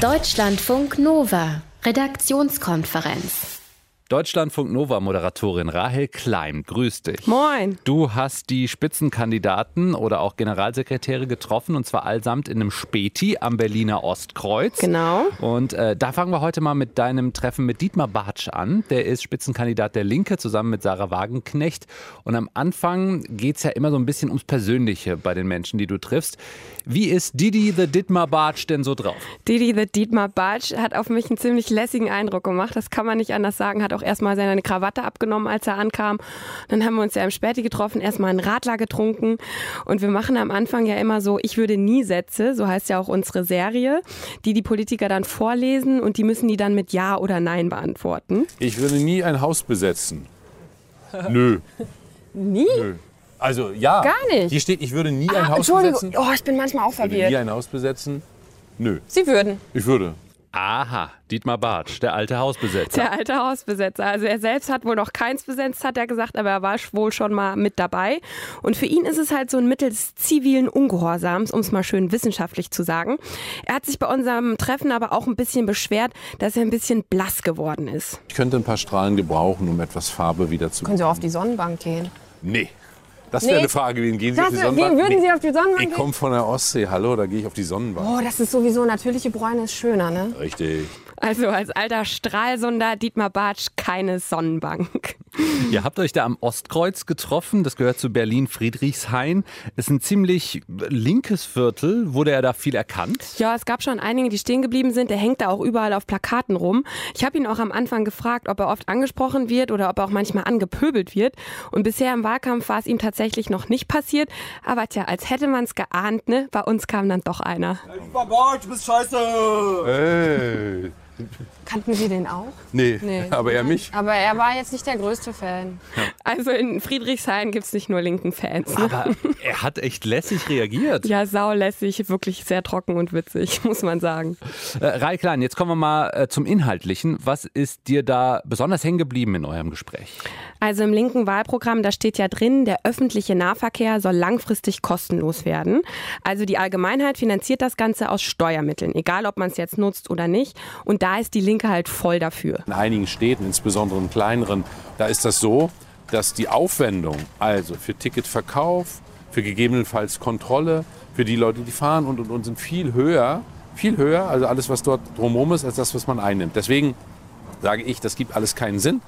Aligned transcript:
Deutschlandfunk 0.00 0.98
Nova, 0.98 1.62
Redaktionskonferenz. 1.84 3.63
Deutschlandfunk 4.10 4.70
Nova 4.70 5.00
Moderatorin 5.00 5.70
Rahel 5.70 6.08
Klein, 6.08 6.62
grüß 6.64 7.00
dich. 7.00 7.26
Moin. 7.26 7.78
Du 7.84 8.12
hast 8.12 8.50
die 8.50 8.68
Spitzenkandidaten 8.68 9.94
oder 9.94 10.20
auch 10.20 10.36
Generalsekretäre 10.36 11.26
getroffen 11.26 11.74
und 11.74 11.86
zwar 11.86 12.04
allsamt 12.04 12.50
in 12.50 12.60
einem 12.60 12.70
Späti 12.70 13.38
am 13.40 13.56
Berliner 13.56 14.04
Ostkreuz. 14.04 14.76
Genau. 14.76 15.24
Und 15.40 15.72
äh, 15.72 15.96
da 15.96 16.12
fangen 16.12 16.32
wir 16.32 16.42
heute 16.42 16.60
mal 16.60 16.74
mit 16.74 16.98
deinem 16.98 17.32
Treffen 17.32 17.64
mit 17.64 17.80
Dietmar 17.80 18.06
Bartsch 18.06 18.48
an. 18.48 18.84
Der 18.90 19.06
ist 19.06 19.22
Spitzenkandidat 19.22 19.94
der 19.94 20.04
Linke 20.04 20.36
zusammen 20.36 20.68
mit 20.68 20.82
Sarah 20.82 21.10
Wagenknecht. 21.10 21.86
Und 22.24 22.36
am 22.36 22.50
Anfang 22.52 23.22
geht 23.30 23.56
es 23.56 23.62
ja 23.62 23.70
immer 23.70 23.90
so 23.90 23.96
ein 23.96 24.04
bisschen 24.04 24.28
ums 24.28 24.44
Persönliche 24.44 25.16
bei 25.16 25.32
den 25.32 25.46
Menschen, 25.46 25.78
die 25.78 25.86
du 25.86 25.96
triffst. 25.96 26.36
Wie 26.84 27.06
ist 27.06 27.40
Didi 27.40 27.72
the 27.74 27.86
Dietmar 27.86 28.26
Bartsch 28.26 28.66
denn 28.66 28.84
so 28.84 28.94
drauf? 28.94 29.16
Didi 29.48 29.72
the 29.74 29.86
Dietmar 29.86 30.28
Bartsch 30.28 30.74
hat 30.76 30.94
auf 30.94 31.08
mich 31.08 31.30
einen 31.30 31.38
ziemlich 31.38 31.70
lässigen 31.70 32.10
Eindruck 32.10 32.44
gemacht. 32.44 32.76
Das 32.76 32.90
kann 32.90 33.06
man 33.06 33.16
nicht 33.16 33.32
anders 33.32 33.56
sagen. 33.56 33.82
Hat 33.82 33.93
auch 33.94 34.02
erstmal 34.02 34.36
seine 34.36 34.60
Krawatte 34.62 35.02
abgenommen, 35.04 35.46
als 35.46 35.66
er 35.66 35.78
ankam. 35.78 36.18
Dann 36.68 36.84
haben 36.84 36.94
wir 36.96 37.02
uns 37.02 37.14
ja 37.14 37.24
im 37.24 37.30
Späti 37.30 37.62
getroffen, 37.62 38.00
erstmal 38.00 38.30
einen 38.30 38.40
Radler 38.40 38.76
getrunken. 38.76 39.38
Und 39.84 40.02
wir 40.02 40.08
machen 40.08 40.36
am 40.36 40.50
Anfang 40.50 40.86
ja 40.86 40.96
immer 40.96 41.20
so, 41.20 41.38
ich 41.42 41.56
würde 41.56 41.76
nie 41.76 42.04
Sätze, 42.04 42.54
so 42.54 42.66
heißt 42.66 42.88
ja 42.88 42.98
auch 42.98 43.08
unsere 43.08 43.44
Serie, 43.44 44.00
die 44.44 44.52
die 44.52 44.62
Politiker 44.62 45.08
dann 45.08 45.24
vorlesen 45.24 46.00
und 46.00 46.16
die 46.16 46.24
müssen 46.24 46.48
die 46.48 46.56
dann 46.56 46.74
mit 46.74 46.92
Ja 46.92 47.16
oder 47.16 47.40
Nein 47.40 47.68
beantworten. 47.68 48.46
Ich 48.58 48.78
würde 48.78 48.96
nie 48.96 49.22
ein 49.24 49.40
Haus 49.40 49.62
besetzen. 49.62 50.26
Nö. 51.28 51.58
Nie? 52.34 52.66
Nö. 52.76 52.94
Also 53.38 53.70
ja. 53.70 54.02
Gar 54.02 54.14
nicht. 54.36 54.50
Hier 54.50 54.60
steht, 54.60 54.82
ich 54.82 54.92
würde 54.92 55.12
nie 55.12 55.28
ein 55.28 55.36
Ah, 55.36 55.48
Haus 55.50 55.56
Entschuldigung, 55.58 56.00
besetzen. 56.10 56.18
oh, 56.18 56.32
ich 56.34 56.42
bin 56.44 56.56
manchmal 56.56 56.84
auch 56.86 56.92
Ich 56.92 56.98
würde 56.98 57.14
nie 57.14 57.20
verwirrt. 57.20 57.40
ein 57.42 57.50
Haus 57.50 57.66
besetzen. 57.66 58.22
Nö. 58.78 58.98
Sie 59.06 59.26
würden. 59.26 59.60
Ich 59.72 59.84
würde. 59.86 60.14
Aha, 60.56 61.10
Dietmar 61.32 61.58
Bartsch, 61.58 62.00
der 62.00 62.14
alte 62.14 62.38
Hausbesetzer. 62.38 63.00
Der 63.00 63.12
alte 63.12 63.34
Hausbesetzer. 63.36 64.06
Also 64.06 64.26
er 64.26 64.38
selbst 64.38 64.70
hat 64.70 64.84
wohl 64.84 64.94
noch 64.94 65.12
keins 65.12 65.42
besetzt, 65.42 65.82
hat 65.82 65.98
er 65.98 66.06
gesagt, 66.06 66.38
aber 66.38 66.50
er 66.50 66.62
war 66.62 66.76
wohl 66.92 67.10
schon 67.10 67.32
mal 67.32 67.56
mit 67.56 67.80
dabei. 67.80 68.20
Und 68.62 68.76
für 68.76 68.86
ihn 68.86 69.04
ist 69.04 69.18
es 69.18 69.32
halt 69.32 69.50
so 69.50 69.58
ein 69.58 69.66
Mittel 69.66 69.88
des 69.88 70.14
zivilen 70.14 70.68
Ungehorsams, 70.68 71.50
um 71.50 71.58
es 71.58 71.72
mal 71.72 71.82
schön 71.82 72.12
wissenschaftlich 72.12 72.70
zu 72.70 72.84
sagen. 72.84 73.18
Er 73.66 73.74
hat 73.74 73.86
sich 73.86 73.98
bei 73.98 74.06
unserem 74.06 74.56
Treffen 74.56 74.92
aber 74.92 75.12
auch 75.12 75.26
ein 75.26 75.34
bisschen 75.34 75.66
beschwert, 75.66 76.12
dass 76.38 76.54
er 76.56 76.62
ein 76.62 76.70
bisschen 76.70 77.02
blass 77.02 77.42
geworden 77.42 77.88
ist. 77.88 78.20
Ich 78.28 78.36
könnte 78.36 78.56
ein 78.56 78.62
paar 78.64 78.76
Strahlen 78.76 79.16
gebrauchen, 79.16 79.68
um 79.68 79.80
etwas 79.80 80.08
Farbe 80.08 80.50
wieder 80.50 80.70
zu 80.70 80.84
Können 80.84 80.98
Sie 80.98 81.04
auch 81.04 81.10
auf 81.10 81.20
die 81.20 81.30
Sonnenbank 81.30 81.80
gehen? 81.80 82.12
Nee. 82.42 82.68
Das 83.34 83.42
wäre 83.44 83.54
Nee. 83.54 83.58
eine 83.60 83.68
Frage 83.68 84.00
gewesen. 84.00 84.18
Gehen 84.18 84.34
Sie 84.34 84.40
Das 84.40 84.46
auf 84.48 84.54
die 84.54 84.60
Sonnenbank? 84.60 84.96
würden 84.98 85.08
Nee. 85.16 85.20
Sie 85.20 85.32
auf 85.32 85.40
die 85.40 85.52
Sonnenbank 85.52 85.88
Ich 85.90 85.94
komme 85.94 86.12
von 86.12 86.32
der 86.32 86.46
Ostsee. 86.46 86.86
Hallo, 86.86 87.16
da 87.16 87.26
gehe 87.26 87.40
ich 87.40 87.46
auf 87.46 87.52
die 87.52 87.62
Sonnenbank. 87.64 88.06
Oh, 88.08 88.20
das 88.24 88.38
ist 88.40 88.52
sowieso 88.52 88.84
natürliche 88.84 89.30
Bräune 89.30 89.64
ist 89.64 89.74
schöner, 89.74 90.10
ne? 90.10 90.34
Richtig. 90.38 90.86
Also 91.16 91.48
als 91.48 91.70
alter 91.70 92.04
Stralsunder 92.04 92.96
Dietmar 92.96 93.30
Bartsch 93.30 93.68
keine 93.76 94.18
Sonnenbank. 94.20 95.16
Ihr 95.70 95.82
habt 95.82 95.98
euch 95.98 96.12
da 96.12 96.24
am 96.24 96.36
Ostkreuz 96.40 97.06
getroffen, 97.06 97.64
das 97.64 97.76
gehört 97.76 97.98
zu 97.98 98.10
Berlin-Friedrichshain. 98.10 99.44
Ist 99.76 99.90
ein 99.90 100.00
ziemlich 100.00 100.62
linkes 100.68 101.44
Viertel. 101.44 102.14
Wurde 102.14 102.30
er 102.30 102.42
da 102.42 102.52
viel 102.52 102.74
erkannt? 102.74 103.38
Ja, 103.38 103.54
es 103.54 103.64
gab 103.64 103.82
schon 103.82 103.98
einige, 103.98 104.28
die 104.28 104.38
stehen 104.38 104.62
geblieben 104.62 104.92
sind. 104.92 105.10
Der 105.10 105.16
hängt 105.16 105.40
da 105.40 105.48
auch 105.48 105.60
überall 105.60 105.92
auf 105.92 106.06
Plakaten 106.06 106.56
rum. 106.56 106.84
Ich 107.16 107.24
habe 107.24 107.36
ihn 107.36 107.46
auch 107.46 107.58
am 107.58 107.72
Anfang 107.72 108.04
gefragt, 108.04 108.48
ob 108.48 108.60
er 108.60 108.68
oft 108.68 108.88
angesprochen 108.88 109.48
wird 109.48 109.70
oder 109.70 109.90
ob 109.90 109.98
er 109.98 110.04
auch 110.04 110.10
manchmal 110.10 110.44
angepöbelt 110.44 111.14
wird. 111.16 111.34
Und 111.72 111.82
bisher 111.82 112.14
im 112.14 112.24
Wahlkampf 112.24 112.68
war 112.68 112.78
es 112.78 112.86
ihm 112.86 112.98
tatsächlich 112.98 113.50
noch 113.50 113.68
nicht 113.68 113.88
passiert. 113.88 114.28
Aber 114.64 114.86
tja, 114.88 115.04
als 115.04 115.30
hätte 115.30 115.48
man 115.48 115.64
es 115.64 115.74
geahnt, 115.74 116.28
ne? 116.28 116.48
Bei 116.50 116.60
uns 116.60 116.86
kam 116.86 117.08
dann 117.08 117.20
doch 117.22 117.40
einer. 117.40 117.78
Barbara, 118.12 118.58
du 118.58 118.68
bist 118.68 118.84
scheiße! 118.84 119.16
Hey. 119.86 120.92
Kannten 121.64 121.94
Sie 121.94 122.08
den 122.08 122.26
auch? 122.26 122.52
Nee, 122.72 122.98
Nee. 123.02 123.24
aber 123.30 123.52
er 123.52 123.62
mich. 123.64 123.90
Aber 123.94 124.14
er 124.14 124.36
war 124.36 124.54
jetzt 124.56 124.72
nicht 124.72 124.86
der 124.86 124.96
größte 124.96 125.32
Fan. 125.32 125.80
Also 126.36 126.50
in 126.50 126.80
Friedrichshain 126.80 127.50
gibt 127.52 127.64
es 127.66 127.72
nicht 127.72 127.88
nur 127.88 128.00
linken 128.00 128.32
Fans. 128.32 128.76
Ne? 128.76 128.84
Aber 128.84 129.06
er 129.42 129.62
hat 129.62 129.78
echt 129.78 130.04
lässig 130.04 130.48
reagiert. 130.48 131.06
Ja, 131.06 131.26
saulässig, 131.26 132.08
wirklich 132.08 132.44
sehr 132.44 132.62
trocken 132.62 132.96
und 132.96 133.12
witzig, 133.12 133.64
muss 133.64 133.82
man 133.82 134.00
sagen. 134.00 134.36
Äh, 134.80 134.86
Rai 134.86 135.16
Klein, 135.16 135.42
jetzt 135.42 135.56
kommen 135.56 135.70
wir 135.70 135.76
mal 135.76 136.10
äh, 136.10 136.28
zum 136.28 136.46
Inhaltlichen. 136.46 137.18
Was 137.22 137.44
ist 137.44 137.88
dir 137.88 138.02
da 138.02 138.42
besonders 138.44 138.82
hängen 138.84 138.98
geblieben 138.98 139.34
in 139.34 139.44
eurem 139.44 139.70
Gespräch? 139.70 140.18
Also 140.60 140.82
im 140.82 140.92
linken 140.92 141.26
Wahlprogramm, 141.26 141.82
da 141.82 141.92
steht 141.92 142.18
ja 142.18 142.28
drin, 142.28 142.64
der 142.64 142.80
öffentliche 142.84 143.34
Nahverkehr 143.34 144.00
soll 144.00 144.14
langfristig 144.14 144.82
kostenlos 144.82 145.44
werden. 145.44 145.82
Also 146.22 146.44
die 146.44 146.58
Allgemeinheit 146.58 147.18
finanziert 147.18 147.62
das 147.62 147.76
Ganze 147.76 148.10
aus 148.10 148.22
Steuermitteln, 148.22 148.94
egal 148.94 149.26
ob 149.26 149.36
man 149.36 149.50
es 149.50 149.56
jetzt 149.56 149.78
nutzt 149.78 150.10
oder 150.10 150.26
nicht. 150.26 150.58
Und 150.84 151.02
da 151.02 151.18
ist 151.18 151.34
die 151.34 151.40
Linke 151.40 151.68
halt 151.68 151.88
voll 151.88 152.18
dafür. 152.18 152.60
In 152.66 152.72
einigen 152.72 153.06
Städten, 153.06 153.46
insbesondere 153.46 153.98
in 153.98 154.10
kleineren, 154.10 154.64
da 154.98 155.06
ist 155.06 155.24
das 155.24 155.38
so, 155.38 155.70
dass 156.10 156.34
die 156.34 156.48
Aufwendung, 156.48 157.16
also 157.38 157.74
für 157.74 157.94
Ticketverkauf, 157.94 159.00
für 159.30 159.42
gegebenenfalls 159.42 160.20
Kontrolle, 160.20 160.84
für 161.14 161.24
die 161.24 161.36
Leute, 161.36 161.60
die 161.60 161.72
fahren 161.72 162.06
und, 162.06 162.20
und, 162.20 162.30
und 162.30 162.44
sind 162.44 162.58
viel 162.58 162.92
höher, 162.92 163.42
viel 163.74 163.96
höher, 163.96 164.28
also 164.28 164.46
alles, 164.46 164.68
was 164.68 164.82
dort 164.82 165.00
drumherum 165.16 165.52
ist, 165.52 165.64
als 165.64 165.76
das, 165.76 165.94
was 165.94 166.06
man 166.06 166.20
einnimmt. 166.20 166.54
Deswegen 166.56 166.94
sage 167.62 167.82
ich, 167.82 168.00
das 168.00 168.16
gibt 168.16 168.36
alles 168.36 168.54
keinen 168.54 168.78
Sinn. 168.78 169.00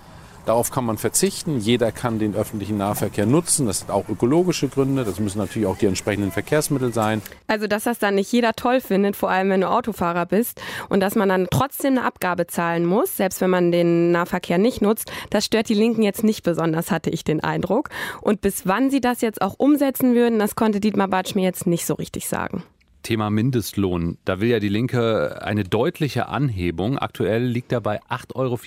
Darauf 0.47 0.71
kann 0.71 0.85
man 0.85 0.97
verzichten. 0.97 1.59
Jeder 1.59 1.91
kann 1.91 2.21
den 2.21 2.37
öffentlichen 2.37 2.77
Nahverkehr 2.79 3.27
nutzen. 3.27 3.67
Das 3.67 3.81
sind 3.81 3.91
auch 3.91 4.09
ökologische 4.09 4.69
Gründe. 4.69 5.05
Das 5.05 5.19
müssen 5.19 5.39
natürlich 5.39 5.67
auch 5.67 5.77
die 5.77 5.87
entsprechenden 5.87 6.31
Verkehrsmittel 6.31 6.93
sein. 6.93 7.21
Also 7.49 7.67
dass 7.67 7.83
das 7.83 7.99
dann 7.99 8.15
nicht 8.15 8.31
jeder 8.31 8.53
toll 8.53 8.81
findet, 8.81 9.17
vor 9.17 9.29
allem 9.29 9.51
wenn 9.51 9.63
du 9.63 9.69
Autofahrer 9.69 10.25
bist 10.25 10.61
und 10.89 11.01
dass 11.01 11.17
man 11.17 11.29
dann 11.29 11.49
trotzdem 11.51 11.99
eine 11.99 12.05
Abgabe 12.05 12.47
zahlen 12.47 12.87
muss, 12.87 13.17
selbst 13.17 13.41
wenn 13.41 13.51
man 13.51 13.73
den 13.73 14.13
Nahverkehr 14.13 14.59
nicht 14.59 14.83
nutzt, 14.83 15.11
das 15.31 15.45
stört 15.45 15.69
die 15.69 15.75
Linken 15.75 16.03
jetzt 16.03 16.23
nicht 16.23 16.45
besonders, 16.45 16.93
hatte 16.93 17.11
ich 17.11 17.25
den 17.25 17.43
Eindruck. 17.43 17.91
Und 18.21 18.41
bis 18.41 18.67
wann 18.67 18.89
sie 18.89 19.01
das 19.01 19.23
jetzt 19.23 19.43
auch 19.43 19.57
umsetzen 19.59 20.15
würden, 20.15 20.39
das 20.39 20.55
konnte 20.55 20.79
Dietmar 20.79 21.09
Bartsch 21.09 21.35
mir 21.35 21.43
jetzt 21.43 21.67
nicht 21.67 21.87
so 21.87 21.95
richtig 21.95 22.29
sagen. 22.29 22.63
Thema 23.07 23.31
Mindestlohn. 23.31 24.19
Da 24.25 24.41
will 24.41 24.49
ja 24.49 24.59
die 24.59 24.69
Linke 24.69 25.41
eine 25.41 25.63
deutliche 25.63 26.27
Anhebung. 26.27 26.99
Aktuell 26.99 27.45
liegt 27.45 27.71
er 27.71 27.81
bei 27.81 28.01
8,84 28.11 28.33
Euro. 28.35 28.59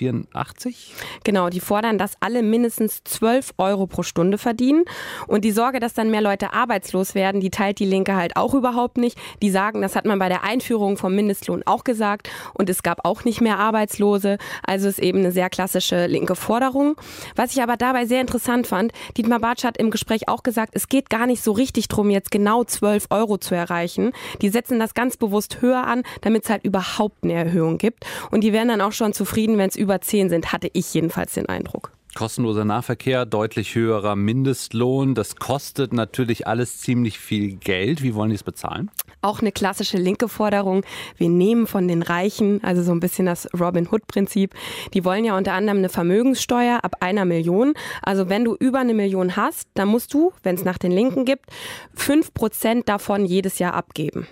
Genau, 1.24 1.50
die 1.50 1.60
fordern, 1.60 1.98
dass 1.98 2.14
alle 2.20 2.42
mindestens 2.42 3.04
12 3.04 3.52
Euro 3.58 3.86
pro 3.86 4.02
Stunde 4.02 4.38
verdienen. 4.38 4.84
Und 5.26 5.44
die 5.44 5.50
Sorge, 5.50 5.78
dass 5.78 5.92
dann 5.92 6.10
mehr 6.10 6.22
Leute 6.22 6.54
arbeitslos 6.54 7.14
werden, 7.14 7.42
die 7.42 7.50
teilt 7.50 7.80
die 7.80 7.84
Linke 7.84 8.16
halt 8.16 8.36
auch 8.36 8.54
überhaupt 8.54 8.96
nicht. 8.96 9.18
Die 9.42 9.50
sagen, 9.50 9.82
das 9.82 9.94
hat 9.94 10.06
man 10.06 10.18
bei 10.18 10.30
der 10.30 10.42
Einführung 10.42 10.96
vom 10.96 11.14
Mindestlohn 11.14 11.62
auch 11.66 11.84
gesagt. 11.84 12.30
Und 12.54 12.70
es 12.70 12.82
gab 12.82 13.04
auch 13.04 13.26
nicht 13.26 13.42
mehr 13.42 13.58
Arbeitslose. 13.58 14.38
Also 14.66 14.88
ist 14.88 15.00
eben 15.00 15.18
eine 15.18 15.32
sehr 15.32 15.50
klassische 15.50 16.06
linke 16.06 16.34
Forderung. 16.34 16.96
Was 17.36 17.52
ich 17.52 17.62
aber 17.62 17.76
dabei 17.76 18.06
sehr 18.06 18.22
interessant 18.22 18.66
fand, 18.66 18.92
Dietmar 19.18 19.40
Bartsch 19.40 19.64
hat 19.64 19.76
im 19.76 19.90
Gespräch 19.90 20.28
auch 20.28 20.42
gesagt, 20.42 20.72
es 20.72 20.88
geht 20.88 21.10
gar 21.10 21.26
nicht 21.26 21.42
so 21.42 21.52
richtig 21.52 21.88
drum, 21.88 22.08
jetzt 22.08 22.30
genau 22.30 22.64
12 22.64 23.08
Euro 23.10 23.36
zu 23.36 23.54
erreichen. 23.54 24.12
Die 24.42 24.48
setzen 24.48 24.78
das 24.78 24.94
ganz 24.94 25.16
bewusst 25.16 25.60
höher 25.60 25.86
an, 25.86 26.02
damit 26.20 26.44
es 26.44 26.50
halt 26.50 26.64
überhaupt 26.64 27.24
eine 27.24 27.34
Erhöhung 27.34 27.78
gibt. 27.78 28.04
Und 28.30 28.42
die 28.42 28.52
wären 28.52 28.68
dann 28.68 28.80
auch 28.80 28.92
schon 28.92 29.12
zufrieden, 29.12 29.58
wenn 29.58 29.68
es 29.68 29.76
über 29.76 30.00
10 30.00 30.28
sind, 30.28 30.52
hatte 30.52 30.70
ich 30.72 30.92
jedenfalls 30.94 31.34
den 31.34 31.46
Eindruck. 31.46 31.92
Kostenloser 32.14 32.64
Nahverkehr, 32.64 33.24
deutlich 33.24 33.74
höherer 33.74 34.16
Mindestlohn. 34.16 35.14
Das 35.14 35.36
kostet 35.36 35.92
natürlich 35.92 36.46
alles 36.46 36.78
ziemlich 36.78 37.18
viel 37.18 37.54
Geld. 37.54 38.02
Wie 38.02 38.14
wollen 38.14 38.30
die 38.30 38.36
es 38.36 38.42
bezahlen? 38.42 38.90
Auch 39.22 39.40
eine 39.40 39.52
klassische 39.52 39.98
linke 39.98 40.28
Forderung. 40.28 40.82
Wir 41.16 41.28
nehmen 41.28 41.66
von 41.66 41.88
den 41.88 42.02
Reichen, 42.02 42.62
also 42.64 42.82
so 42.82 42.92
ein 42.92 43.00
bisschen 43.00 43.26
das 43.26 43.48
Robin 43.58 43.88
Hood-Prinzip. 43.90 44.54
Die 44.94 45.04
wollen 45.04 45.24
ja 45.24 45.36
unter 45.36 45.52
anderem 45.52 45.78
eine 45.78 45.88
Vermögenssteuer 45.88 46.80
ab 46.82 46.96
einer 47.00 47.24
Million. 47.24 47.74
Also 48.02 48.28
wenn 48.28 48.44
du 48.44 48.56
über 48.58 48.78
eine 48.78 48.94
Million 48.94 49.36
hast, 49.36 49.68
dann 49.74 49.88
musst 49.88 50.14
du, 50.14 50.32
wenn 50.42 50.54
es 50.54 50.64
nach 50.64 50.78
den 50.78 50.92
Linken 50.92 51.24
gibt, 51.24 51.46
fünf 51.94 52.32
Prozent 52.32 52.88
davon 52.88 53.26
jedes 53.26 53.58
Jahr 53.58 53.74
abgeben. 53.74 54.26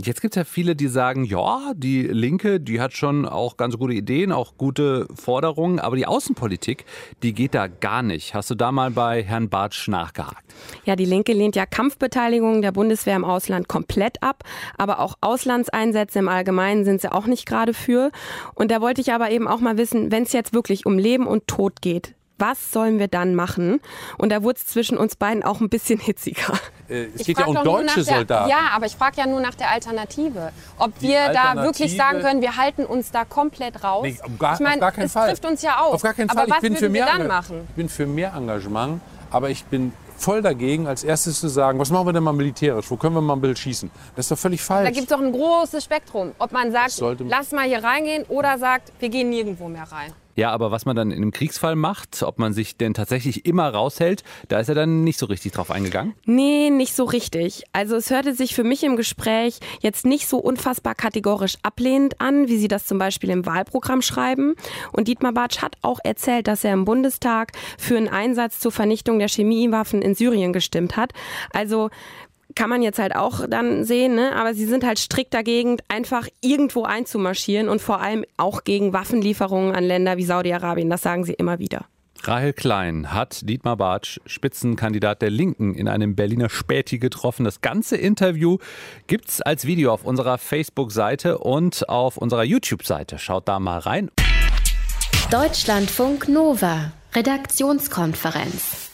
Jetzt 0.00 0.20
gibt 0.20 0.36
es 0.36 0.40
ja 0.40 0.44
viele, 0.44 0.76
die 0.76 0.86
sagen, 0.86 1.24
ja, 1.24 1.72
die 1.74 2.02
Linke, 2.02 2.60
die 2.60 2.80
hat 2.80 2.92
schon 2.92 3.26
auch 3.26 3.56
ganz 3.56 3.76
gute 3.76 3.94
Ideen, 3.94 4.30
auch 4.30 4.56
gute 4.56 5.08
Forderungen, 5.12 5.80
aber 5.80 5.96
die 5.96 6.06
Außenpolitik, 6.06 6.84
die 7.24 7.32
geht 7.32 7.52
da 7.56 7.66
gar 7.66 8.02
nicht. 8.02 8.32
Hast 8.32 8.48
du 8.48 8.54
da 8.54 8.70
mal 8.70 8.92
bei 8.92 9.24
Herrn 9.24 9.48
Bartsch 9.48 9.88
nachgehakt? 9.88 10.44
Ja, 10.84 10.94
die 10.94 11.04
Linke 11.04 11.32
lehnt 11.32 11.56
ja 11.56 11.66
Kampfbeteiligung 11.66 12.62
der 12.62 12.70
Bundeswehr 12.70 13.16
im 13.16 13.24
Ausland 13.24 13.66
komplett 13.66 14.22
ab, 14.22 14.44
aber 14.76 15.00
auch 15.00 15.16
Auslandseinsätze 15.20 16.20
im 16.20 16.28
Allgemeinen 16.28 16.84
sind 16.84 17.00
sie 17.00 17.10
auch 17.10 17.26
nicht 17.26 17.44
gerade 17.44 17.74
für. 17.74 18.12
Und 18.54 18.70
da 18.70 18.80
wollte 18.80 19.00
ich 19.00 19.12
aber 19.12 19.32
eben 19.32 19.48
auch 19.48 19.58
mal 19.58 19.78
wissen, 19.78 20.12
wenn 20.12 20.22
es 20.22 20.32
jetzt 20.32 20.54
wirklich 20.54 20.86
um 20.86 20.96
Leben 20.96 21.26
und 21.26 21.48
Tod 21.48 21.82
geht, 21.82 22.14
was 22.38 22.70
sollen 22.70 23.00
wir 23.00 23.08
dann 23.08 23.34
machen? 23.34 23.80
Und 24.16 24.30
da 24.30 24.44
wurde 24.44 24.58
es 24.58 24.66
zwischen 24.66 24.96
uns 24.96 25.16
beiden 25.16 25.42
auch 25.42 25.60
ein 25.60 25.68
bisschen 25.68 25.98
hitziger. 25.98 26.56
Äh, 26.88 27.06
es 27.14 27.20
Ich 27.20 27.26
geht 27.26 27.38
ja 27.38 27.46
um 27.46 27.54
deutsche 27.54 28.02
der, 28.02 28.14
Soldaten. 28.16 28.48
Ja, 28.50 28.70
aber 28.74 28.86
ich 28.86 28.96
frage 28.96 29.16
ja 29.18 29.26
nur 29.26 29.40
nach 29.40 29.54
der 29.54 29.70
Alternative. 29.70 30.52
Ob 30.78 30.98
Die 30.98 31.08
wir 31.08 31.18
da 31.20 31.26
Alternative- 31.26 31.62
wirklich 31.64 31.96
sagen 31.96 32.20
können, 32.20 32.40
wir 32.40 32.56
halten 32.56 32.84
uns 32.86 33.10
da 33.10 33.24
komplett 33.24 33.82
raus. 33.84 34.02
Nee, 34.02 34.18
auf 34.22 34.30
gar, 34.38 34.54
ich 34.54 34.60
meine, 34.60 34.74
auf 34.76 34.80
gar 34.80 34.92
keinen 34.92 35.06
es 35.06 35.12
Fall. 35.12 35.28
trifft 35.30 35.44
uns 35.44 35.62
ja 35.62 35.80
auch. 35.80 35.94
Auf 35.94 36.02
gar 36.02 36.14
keinen 36.14 36.30
aber 36.30 36.40
Fall. 36.40 36.50
was 36.50 36.56
ich 36.56 36.62
bin 36.62 36.74
für 36.76 36.82
würden 36.82 36.94
wir 36.94 37.04
mehr 37.04 37.12
dann 37.18 37.26
machen? 37.26 37.66
Ich 37.70 37.74
bin 37.74 37.88
für 37.88 38.06
mehr 38.06 38.32
Engagement, 38.34 39.00
aber 39.30 39.50
ich 39.50 39.64
bin 39.66 39.92
voll 40.16 40.42
dagegen, 40.42 40.86
als 40.88 41.04
erstes 41.04 41.38
zu 41.40 41.48
sagen, 41.48 41.78
was 41.78 41.90
machen 41.90 42.06
wir 42.08 42.12
denn 42.12 42.24
mal 42.24 42.32
militärisch? 42.32 42.90
Wo 42.90 42.96
können 42.96 43.14
wir 43.14 43.20
mal 43.20 43.34
ein 43.34 43.40
bisschen 43.40 43.56
schießen? 43.56 43.90
Das 44.16 44.24
ist 44.24 44.30
doch 44.32 44.38
völlig 44.38 44.60
falsch. 44.62 44.88
Da 44.88 44.90
gibt 44.92 45.10
es 45.10 45.16
doch 45.16 45.22
ein 45.24 45.30
großes 45.30 45.84
Spektrum. 45.84 46.32
Ob 46.38 46.50
man 46.52 46.72
sagt, 46.72 47.00
lass 47.28 47.52
mal 47.52 47.64
hier 47.66 47.84
reingehen 47.84 48.24
oder 48.28 48.58
sagt, 48.58 48.92
wir 48.98 49.10
gehen 49.10 49.30
nirgendwo 49.30 49.68
mehr 49.68 49.84
rein. 49.92 50.12
Ja, 50.38 50.52
aber 50.52 50.70
was 50.70 50.86
man 50.86 50.94
dann 50.94 51.10
in 51.10 51.16
einem 51.16 51.32
Kriegsfall 51.32 51.74
macht, 51.74 52.22
ob 52.22 52.38
man 52.38 52.52
sich 52.52 52.76
denn 52.76 52.94
tatsächlich 52.94 53.44
immer 53.44 53.74
raushält, 53.74 54.22
da 54.46 54.60
ist 54.60 54.68
er 54.68 54.76
dann 54.76 55.02
nicht 55.02 55.18
so 55.18 55.26
richtig 55.26 55.50
drauf 55.50 55.72
eingegangen. 55.72 56.14
Nee, 56.26 56.70
nicht 56.70 56.94
so 56.94 57.02
richtig. 57.02 57.64
Also 57.72 57.96
es 57.96 58.10
hörte 58.10 58.32
sich 58.34 58.54
für 58.54 58.62
mich 58.62 58.84
im 58.84 58.94
Gespräch 58.94 59.58
jetzt 59.80 60.06
nicht 60.06 60.28
so 60.28 60.38
unfassbar 60.38 60.94
kategorisch 60.94 61.56
ablehnend 61.64 62.20
an, 62.20 62.46
wie 62.46 62.56
Sie 62.56 62.68
das 62.68 62.86
zum 62.86 62.98
Beispiel 62.98 63.30
im 63.30 63.46
Wahlprogramm 63.46 64.00
schreiben. 64.00 64.54
Und 64.92 65.08
Dietmar 65.08 65.32
Bartsch 65.32 65.60
hat 65.60 65.74
auch 65.82 65.98
erzählt, 66.04 66.46
dass 66.46 66.62
er 66.62 66.72
im 66.72 66.84
Bundestag 66.84 67.50
für 67.76 67.96
einen 67.96 68.06
Einsatz 68.06 68.60
zur 68.60 68.70
Vernichtung 68.70 69.18
der 69.18 69.26
Chemiewaffen 69.26 70.02
in 70.02 70.14
Syrien 70.14 70.52
gestimmt 70.52 70.96
hat. 70.96 71.14
Also 71.52 71.90
kann 72.54 72.70
man 72.70 72.82
jetzt 72.82 72.98
halt 72.98 73.14
auch 73.14 73.46
dann 73.48 73.84
sehen, 73.84 74.14
ne? 74.14 74.34
aber 74.34 74.54
sie 74.54 74.64
sind 74.64 74.84
halt 74.84 74.98
strikt 74.98 75.34
dagegen, 75.34 75.78
einfach 75.88 76.28
irgendwo 76.40 76.84
einzumarschieren 76.84 77.68
und 77.68 77.80
vor 77.80 78.00
allem 78.00 78.24
auch 78.36 78.64
gegen 78.64 78.92
Waffenlieferungen 78.92 79.74
an 79.74 79.84
Länder 79.84 80.16
wie 80.16 80.24
Saudi-Arabien. 80.24 80.90
Das 80.90 81.02
sagen 81.02 81.24
sie 81.24 81.34
immer 81.34 81.58
wieder. 81.58 81.86
Rahel 82.22 82.52
Klein 82.52 83.12
hat 83.12 83.48
Dietmar 83.48 83.76
Bartsch, 83.76 84.18
Spitzenkandidat 84.26 85.22
der 85.22 85.30
Linken, 85.30 85.74
in 85.74 85.88
einem 85.88 86.16
Berliner 86.16 86.50
Späti 86.50 86.98
getroffen. 86.98 87.44
Das 87.44 87.60
ganze 87.60 87.96
Interview 87.96 88.58
gibt's 89.06 89.40
als 89.40 89.66
Video 89.66 89.92
auf 89.92 90.04
unserer 90.04 90.36
Facebook-Seite 90.36 91.38
und 91.38 91.88
auf 91.88 92.16
unserer 92.16 92.42
YouTube-Seite. 92.42 93.18
Schaut 93.18 93.46
da 93.48 93.60
mal 93.60 93.78
rein. 93.78 94.10
Deutschlandfunk 95.30 96.28
Nova. 96.28 96.92
Redaktionskonferenz. 97.14 98.87